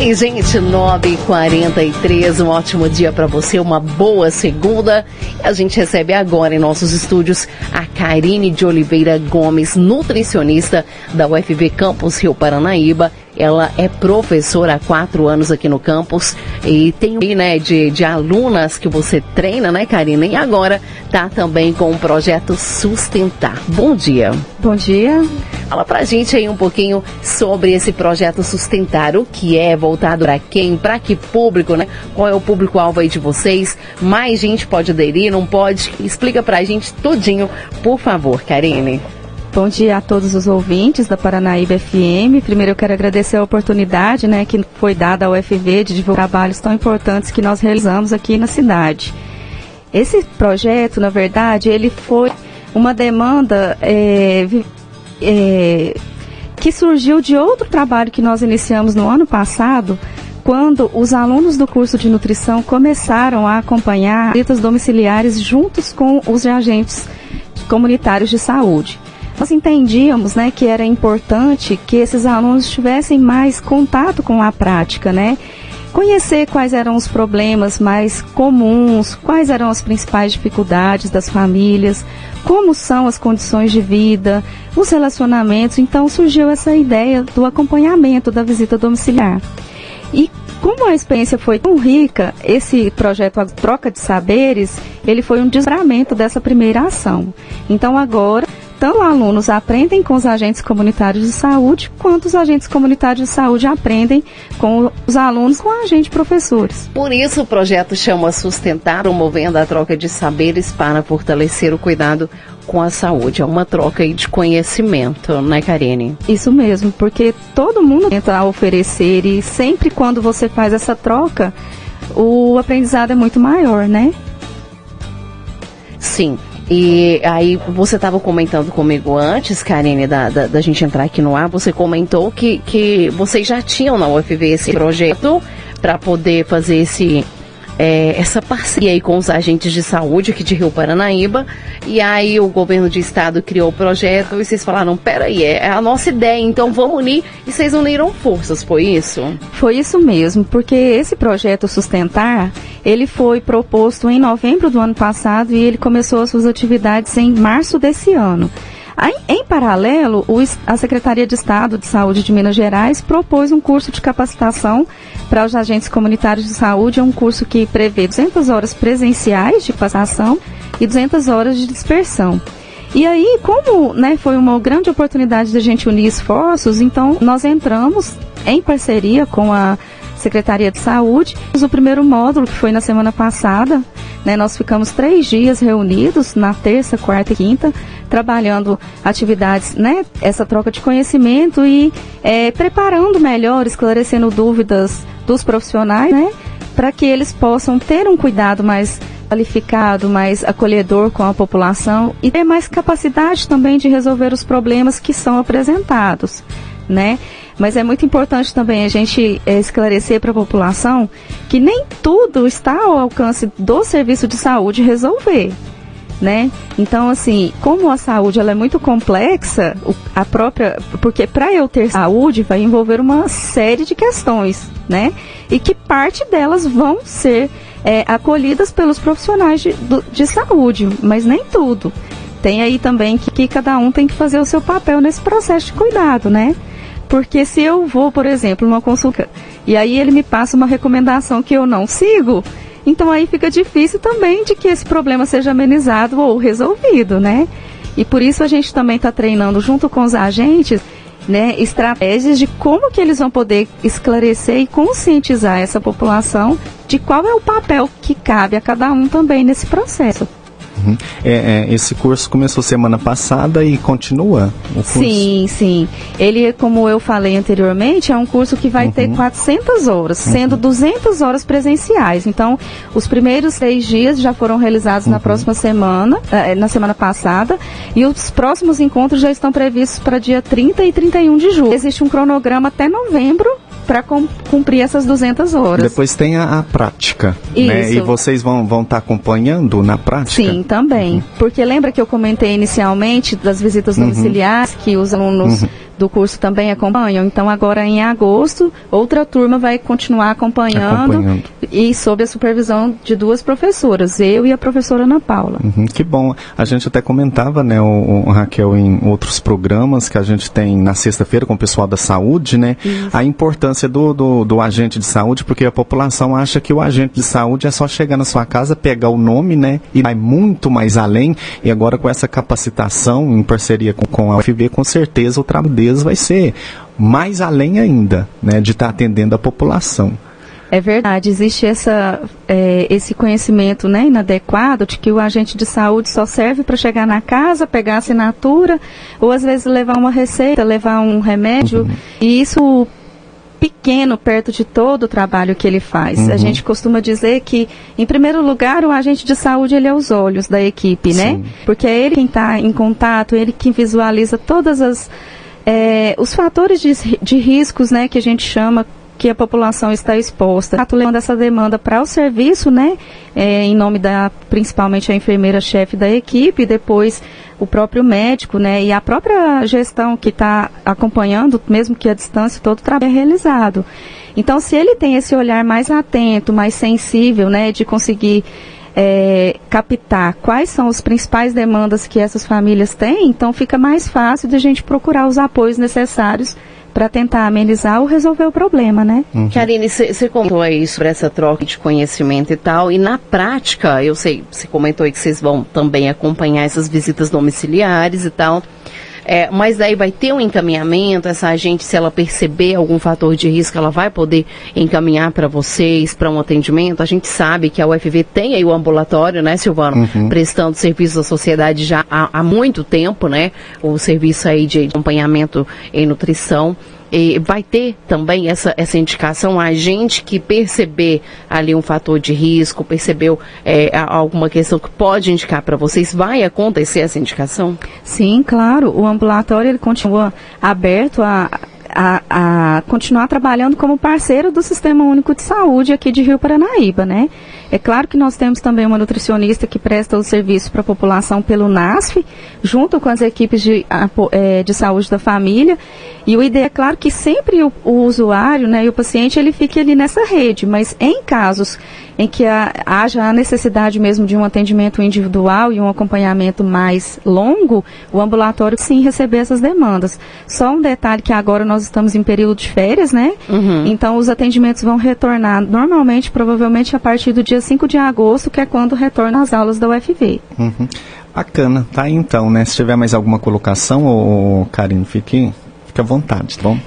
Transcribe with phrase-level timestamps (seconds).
[0.00, 5.04] aí, gente, 9h43, um ótimo dia para você, uma boa segunda.
[5.44, 11.28] E a gente recebe agora em nossos estúdios a Karine de Oliveira Gomes, nutricionista da
[11.28, 13.12] UFV Campus Rio Paranaíba.
[13.36, 18.76] Ela é professora há quatro anos aqui no campus e tem né, de, de alunas
[18.76, 20.26] que você treina, né, Karina?
[20.26, 20.80] E agora
[21.10, 23.58] tá também com o projeto Sustentar.
[23.68, 24.32] Bom dia.
[24.58, 25.22] Bom dia.
[25.68, 29.16] Fala pra gente aí um pouquinho sobre esse projeto Sustentar.
[29.16, 31.88] O que é, voltado para quem, para que público, né?
[32.14, 33.76] Qual é o público-alvo aí de vocês?
[34.00, 35.92] Mais gente pode aderir, não pode?
[36.00, 37.50] Explica pra gente todinho,
[37.82, 39.00] por favor, Karine.
[39.52, 42.40] Bom dia a todos os ouvintes da Paranaíba FM.
[42.44, 46.60] Primeiro eu quero agradecer a oportunidade né, que foi dada ao UFV de divulgar trabalhos
[46.60, 49.12] tão importantes que nós realizamos aqui na cidade.
[49.92, 52.30] Esse projeto, na verdade, ele foi
[52.72, 54.46] uma demanda é,
[55.20, 55.96] é,
[56.60, 59.98] que surgiu de outro trabalho que nós iniciamos no ano passado,
[60.44, 66.46] quando os alunos do curso de nutrição começaram a acompanhar visitas domiciliares juntos com os
[66.46, 67.08] agentes
[67.68, 68.98] comunitários de saúde
[69.40, 75.14] nós entendíamos né, que era importante que esses alunos tivessem mais contato com a prática,
[75.14, 75.38] né?
[75.92, 82.04] Conhecer quais eram os problemas mais comuns, quais eram as principais dificuldades das famílias,
[82.44, 84.42] como são as condições de vida,
[84.76, 85.78] os relacionamentos.
[85.78, 89.40] Então surgiu essa ideia do acompanhamento da visita domiciliar.
[90.14, 95.40] E como a experiência foi tão rica, esse projeto a Troca de Saberes, ele foi
[95.40, 97.32] um desdobramento dessa primeira ação.
[97.68, 98.46] Então agora
[98.80, 103.66] tanto alunos aprendem com os agentes comunitários de saúde, quanto os agentes comunitários de saúde
[103.66, 104.24] aprendem
[104.58, 106.88] com os alunos, com a gente professores.
[106.94, 112.28] Por isso o projeto chama Sustentar, promovendo a troca de saberes para fortalecer o cuidado
[112.66, 113.42] com a saúde.
[113.42, 116.16] É uma troca de conhecimento, né, Karine?
[116.26, 121.52] Isso mesmo, porque todo mundo tenta oferecer e sempre quando você faz essa troca,
[122.16, 124.14] o aprendizado é muito maior, né?
[125.98, 126.38] Sim.
[126.72, 131.34] E aí você estava comentando comigo antes, Karine, da, da, da, gente entrar aqui no
[131.34, 135.42] ar, você comentou que, que vocês já tinham na UFV esse projeto
[135.82, 137.24] para poder fazer esse
[137.82, 141.46] é, essa parceria aí com os agentes de saúde aqui de Rio Paranaíba.
[141.86, 145.80] E aí o governo de estado criou o projeto e vocês falaram, peraí, é a
[145.80, 147.24] nossa ideia, então vamos unir.
[147.46, 149.22] E vocês uniram forças, foi isso?
[149.52, 152.52] Foi isso mesmo, porque esse projeto Sustentar,
[152.84, 157.32] ele foi proposto em novembro do ano passado e ele começou as suas atividades em
[157.32, 158.50] março desse ano.
[159.28, 160.26] Em paralelo,
[160.66, 164.86] a Secretaria de Estado de Saúde de Minas Gerais propôs um curso de capacitação
[165.28, 169.72] para os agentes comunitários de saúde, é um curso que prevê 200 horas presenciais de
[169.72, 170.38] capacitação
[170.80, 172.40] e 200 horas de dispersão.
[172.92, 178.16] E aí, como né, foi uma grande oportunidade da gente unir esforços, então nós entramos
[178.44, 179.78] em parceria com a
[180.16, 181.36] Secretaria de Saúde.
[181.54, 183.80] O primeiro módulo, que foi na semana passada,
[184.24, 187.72] né, nós ficamos três dias reunidos, na terça, quarta e quinta,
[188.08, 191.92] trabalhando atividades, né, essa troca de conhecimento e
[192.22, 196.30] é, preparando melhor, esclarecendo dúvidas dos profissionais, né,
[196.74, 202.32] para que eles possam ter um cuidado mais qualificado, mais acolhedor com a população e
[202.32, 206.42] ter mais capacidade também de resolver os problemas que são apresentados,
[206.90, 207.18] né?
[207.56, 211.08] Mas é muito importante também a gente é, esclarecer para a população
[211.48, 215.52] que nem tudo está ao alcance do serviço de saúde resolver.
[216.20, 216.50] Né?
[216.78, 219.74] Então, assim, como a saúde ela é muito complexa,
[220.14, 225.14] a própria, porque para eu ter saúde vai envolver uma série de questões, né?
[225.50, 227.48] E que parte delas vão ser
[227.82, 229.74] é, acolhidas pelos profissionais de,
[230.12, 231.90] de saúde, mas nem tudo.
[232.42, 235.66] Tem aí também que, que cada um tem que fazer o seu papel nesse processo
[235.66, 236.54] de cuidado, né?
[237.10, 239.28] Porque se eu vou, por exemplo, numa consulta
[239.66, 242.42] e aí ele me passa uma recomendação que eu não sigo,
[242.86, 247.48] então aí fica difícil também de que esse problema seja amenizado ou resolvido, né?
[247.96, 250.80] E por isso a gente também está treinando junto com os agentes
[251.28, 256.56] né, estratégias de como que eles vão poder esclarecer e conscientizar essa população
[256.86, 260.26] de qual é o papel que cabe a cada um também nesse processo.
[260.86, 260.96] Uhum.
[261.24, 264.52] É, é, esse curso começou semana passada e continua?
[264.84, 265.88] Sim, sim.
[266.18, 268.92] Ele, como eu falei anteriormente, é um curso que vai uhum.
[268.92, 270.32] ter 400 horas, uhum.
[270.32, 272.26] sendo 200 horas presenciais.
[272.26, 272.58] Então,
[272.94, 275.22] os primeiros três dias já foram realizados na uhum.
[275.22, 277.58] próxima semana, eh, na semana passada,
[277.94, 281.72] e os próximos encontros já estão previstos para dia 30 e 31 de julho.
[281.72, 283.48] Existe um cronograma até novembro
[283.90, 284.04] para
[284.48, 285.82] cumprir essas 200 horas.
[285.82, 287.66] Depois tem a, a prática, Isso.
[287.66, 287.92] né?
[287.92, 290.40] E vocês vão vão estar tá acompanhando na prática?
[290.40, 291.14] Sim, também.
[291.14, 291.22] Uhum.
[291.36, 294.04] Porque lembra que eu comentei inicialmente das visitas uhum.
[294.04, 295.68] domiciliares que os alunos uhum.
[296.00, 297.26] Do curso também acompanham.
[297.26, 301.44] Então, agora em agosto, outra turma vai continuar acompanhando, acompanhando.
[301.70, 305.58] e sob a supervisão de duas professoras, eu e a professora Ana Paula.
[305.62, 306.34] Uhum, que bom.
[306.56, 310.74] A gente até comentava, né, o, o, Raquel, em outros programas que a gente tem
[310.76, 313.10] na sexta-feira com o pessoal da saúde, né, Isso.
[313.12, 317.16] a importância do, do, do, agente de saúde, porque a população acha que o agente
[317.16, 320.70] de saúde é só chegar na sua casa, pegar o nome, né, e vai muito
[320.70, 321.36] mais além.
[321.62, 325.74] E agora com essa capacitação em parceria com, com a UFV, com certeza o trabalho
[325.90, 326.54] deles vai ser
[326.98, 330.12] mais além ainda, né, de estar tá atendendo a população.
[330.72, 336.08] É verdade, existe essa, é, esse conhecimento né, inadequado de que o agente de saúde
[336.08, 338.78] só serve para chegar na casa, pegar a assinatura,
[339.20, 341.80] ou às vezes levar uma receita, levar um remédio.
[341.80, 341.90] Uhum.
[342.20, 342.86] E isso
[343.58, 346.20] pequeno perto de todo o trabalho que ele faz.
[346.20, 346.32] Uhum.
[346.32, 350.12] A gente costuma dizer que, em primeiro lugar, o agente de saúde ele é os
[350.12, 351.32] olhos da equipe, né?
[351.32, 351.36] Sim.
[351.38, 351.44] né?
[351.66, 355.10] Porque é ele quem está em contato, ele que visualiza todas as
[355.66, 358.86] é, os fatores de, de riscos, né, que a gente chama
[359.18, 360.78] que a população está exposta.
[360.90, 362.96] Levando essa demanda para o serviço, né,
[363.36, 367.22] é, em nome da, principalmente a enfermeira-chefe da equipe, depois
[367.58, 372.62] o próprio médico, né, e a própria gestão que está acompanhando, mesmo que a distância,
[372.62, 373.84] todo o trabalho é realizado.
[374.34, 378.42] Então, se ele tem esse olhar mais atento, mais sensível, né, de conseguir
[378.94, 384.48] é, captar quais são as principais demandas que essas famílias têm, então fica mais fácil
[384.48, 386.56] de a gente procurar os apoios necessários
[386.92, 389.24] para tentar amenizar ou resolver o problema, né?
[389.32, 389.48] Uhum.
[389.48, 394.14] Karine, você contou aí sobre essa troca de conhecimento e tal, e na prática, eu
[394.14, 398.62] sei, você comentou aí que vocês vão também acompanhar essas visitas domiciliares e tal.
[399.32, 403.48] É, mas daí vai ter um encaminhamento, essa agente, se ela perceber algum fator de
[403.48, 404.44] risco, ela vai poder
[404.74, 407.00] encaminhar para vocês, para um atendimento.
[407.00, 410.28] A gente sabe que a UFV tem aí o ambulatório, né, Silvano, uhum.
[410.28, 415.64] prestando serviços à sociedade já há, há muito tempo, né, o serviço aí de acompanhamento
[415.94, 416.76] em nutrição
[417.40, 422.84] vai ter também essa, essa indicação a gente que perceber ali um fator de risco,
[422.84, 427.76] percebeu é, alguma questão que pode indicar para vocês, vai acontecer essa indicação?
[428.02, 428.90] Sim, claro.
[428.96, 431.50] O ambulatório ele continua aberto a,
[431.94, 437.04] a, a, continuar trabalhando como parceiro do Sistema Único de Saúde aqui de Rio Paranaíba,
[437.04, 437.28] né?
[437.70, 441.40] É claro que nós temos também uma nutricionista que presta o serviço para a população
[441.40, 442.24] pelo NASF,
[442.62, 443.86] junto com as equipes de,
[444.32, 445.78] é, de saúde da família.
[446.26, 449.52] E o ideia é claro que sempre o, o usuário né, e o paciente ele
[449.52, 451.78] fique ali nessa rede, mas em casos
[452.20, 457.18] em que a, haja a necessidade mesmo de um atendimento individual e um acompanhamento mais
[457.24, 457.82] longo,
[458.12, 460.20] o ambulatório sim receber essas demandas.
[460.46, 463.32] Só um detalhe que agora nós estamos em período de férias, né?
[463.48, 463.86] Uhum.
[463.86, 468.60] Então os atendimentos vão retornar normalmente, provavelmente a partir do dia 5 de agosto, que
[468.60, 470.40] é quando retornam as aulas da UFV.
[470.58, 470.88] Uhum.
[471.34, 472.64] Bacana, tá aí então, né?
[472.64, 475.52] Se tiver mais alguma colocação, ô, Karine, fique,
[475.86, 476.78] fique à vontade, tá bom?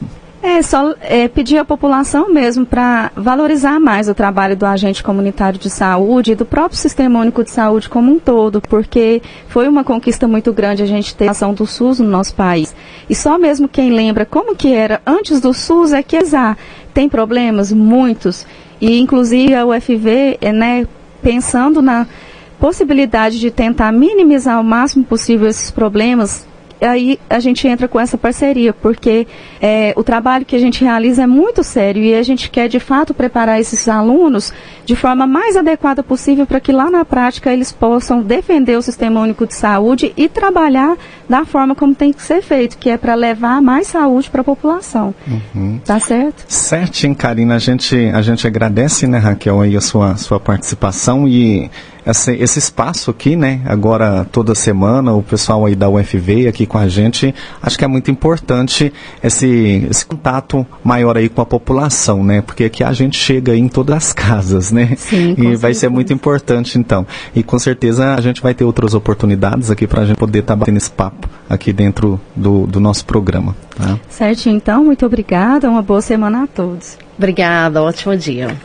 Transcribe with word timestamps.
É, 0.44 0.62
só 0.62 0.94
é, 1.00 1.30
pedir 1.30 1.58
à 1.58 1.64
população 1.64 2.28
mesmo 2.28 2.66
para 2.66 3.14
valorizar 3.16 3.80
mais 3.80 4.10
o 4.10 4.14
trabalho 4.14 4.58
do 4.58 4.66
agente 4.66 5.02
comunitário 5.02 5.58
de 5.58 5.70
saúde 5.70 6.34
e 6.34 6.36
do 6.36 6.44
próprio 6.44 6.78
Sistema 6.78 7.22
Único 7.22 7.46
de 7.46 7.50
Saúde 7.50 7.88
como 7.88 8.12
um 8.12 8.20
todo, 8.20 8.60
porque 8.60 9.22
foi 9.48 9.70
uma 9.70 9.86
conquista 9.86 10.28
muito 10.28 10.52
grande 10.52 10.84
a 10.84 10.86
gente 10.86 11.16
ter 11.16 11.30
a 11.30 11.32
ação 11.32 11.54
do 11.54 11.66
SUS 11.66 12.00
no 12.00 12.10
nosso 12.10 12.36
país. 12.36 12.76
E 13.10 13.16
só 13.16 13.40
mesmo 13.40 13.70
quem 13.70 13.94
lembra 13.94 14.26
como 14.26 14.54
que 14.54 14.74
era 14.74 15.02
antes 15.08 15.40
do 15.40 15.54
SUS 15.54 15.94
é 15.94 16.04
que 16.04 16.18
exar. 16.18 16.58
Tem 16.94 17.08
problemas? 17.08 17.72
Muitos. 17.72 18.46
E 18.84 19.00
inclusive 19.00 19.56
a 19.56 19.66
UFV, 19.66 20.38
é, 20.42 20.52
né, 20.52 20.86
pensando 21.22 21.82
na 21.82 22.06
possibilidade 22.60 23.40
de 23.40 23.50
tentar 23.50 23.94
minimizar 23.94 24.60
o 24.60 24.64
máximo 24.64 25.06
possível 25.06 25.48
esses 25.48 25.72
problemas, 25.72 26.46
aí 26.82 27.18
a 27.30 27.40
gente 27.40 27.66
entra 27.66 27.88
com 27.88 27.98
essa 27.98 28.18
parceria, 28.18 28.74
porque 28.74 29.26
é, 29.62 29.94
o 29.96 30.04
trabalho 30.04 30.44
que 30.44 30.54
a 30.54 30.60
gente 30.60 30.84
realiza 30.84 31.24
é 31.24 31.28
muito 31.28 31.64
sério 31.64 32.04
e 32.04 32.14
a 32.14 32.24
gente 32.24 32.50
quer 32.50 32.68
de 32.68 32.78
fato 32.78 33.14
preparar 33.14 33.58
esses 33.58 33.88
alunos 33.88 34.52
de 34.86 34.96
forma 34.96 35.26
mais 35.26 35.56
adequada 35.56 36.04
possível 36.04 36.46
para 36.46 36.60
que 36.60 36.72
lá 36.72 36.90
na 36.90 37.06
prática 37.06 37.52
eles 37.52 37.72
possam 37.72 38.22
defender 38.22 38.78
o 38.78 38.82
Sistema 38.82 39.22
Único 39.22 39.48
de 39.48 39.56
Saúde 39.56 40.14
e 40.16 40.28
trabalhar 40.28 40.98
da 41.28 41.46
forma 41.46 41.76
como 41.76 41.96
tem 41.96 42.12
que 42.12 42.22
ser 42.22 42.42
feito, 42.42 42.78
que 42.78 42.90
é 42.90 42.98
para 42.98 43.16
levar 43.16 43.62
mais 43.62 43.88
saúde 43.88 44.30
para 44.30 44.42
a 44.42 44.44
população. 44.44 45.14
Uhum. 45.28 45.80
Tá 45.84 46.00
certo? 46.00 46.46
Certinho, 46.48 47.16
Karina. 47.16 47.56
A 47.56 47.60
gente, 47.60 47.96
a 48.14 48.22
gente 48.22 48.46
agradece, 48.46 49.08
né, 49.08 49.18
Raquel, 49.18 49.62
aí 49.62 49.76
a 49.76 49.82
sua, 49.82 50.16
sua 50.18 50.40
participação 50.40 51.28
e 51.28 51.70
esse, 52.06 52.34
esse 52.36 52.60
espaço 52.60 53.10
aqui, 53.12 53.36
né? 53.36 53.62
Agora 53.66 54.26
toda 54.32 54.54
semana 54.54 55.14
o 55.14 55.24
pessoal 55.24 55.66
aí 55.66 55.76
da 55.76 55.90
UFV 55.90 56.48
aqui 56.48 56.66
com 56.66 56.78
a 56.78 56.88
gente, 56.88 57.34
acho 57.62 57.78
que 57.78 57.86
é 57.86 57.88
muito 57.88 58.12
importante 58.12 58.92
esse, 59.24 59.88
esse 59.90 60.06
contato 60.06 60.66
maior 60.84 61.18
aí 61.18 61.30
com 61.30 61.42
a 61.42 61.46
população, 61.46 62.24
né? 62.24 62.42
Porque 62.42 62.66
aqui 62.66 62.84
a 62.84 62.92
gente 62.92 63.18
chega 63.18 63.56
em 63.56 63.68
todas 63.68 63.96
as 63.96 64.14
casas, 64.14 64.72
né? 64.74 64.94
Sim, 64.98 65.36
e 65.38 65.56
vai 65.56 65.74
ser 65.74 65.90
muito 65.90 66.12
importante 66.12 66.78
então. 66.78 67.06
E 67.36 67.44
com 67.44 67.58
certeza 67.60 68.16
a 68.16 68.22
gente 68.22 68.42
vai 68.42 68.54
ter 68.54 68.64
outras 68.64 68.94
oportunidades 68.94 69.70
aqui 69.70 69.88
para 69.88 70.02
a 70.02 70.06
gente 70.06 70.18
poder 70.18 70.40
estar 70.40 70.54
tá 70.54 70.58
batendo 70.58 70.78
esse 70.78 70.92
papo 70.92 71.30
aqui 71.50 71.72
dentro 71.72 72.20
do, 72.36 72.66
do 72.66 72.80
nosso 72.80 73.06
programa. 73.06 73.56
Tá? 73.76 74.00
Certo, 74.10 74.50
então, 74.50 74.84
muito 74.84 75.06
obrigada, 75.06 75.70
uma 75.70 75.82
boa 75.82 76.02
semana 76.02 76.44
a 76.44 76.48
todos. 76.48 76.98
Obrigada, 77.18 77.82
ótimo 77.82 78.16
dia. 78.18 78.58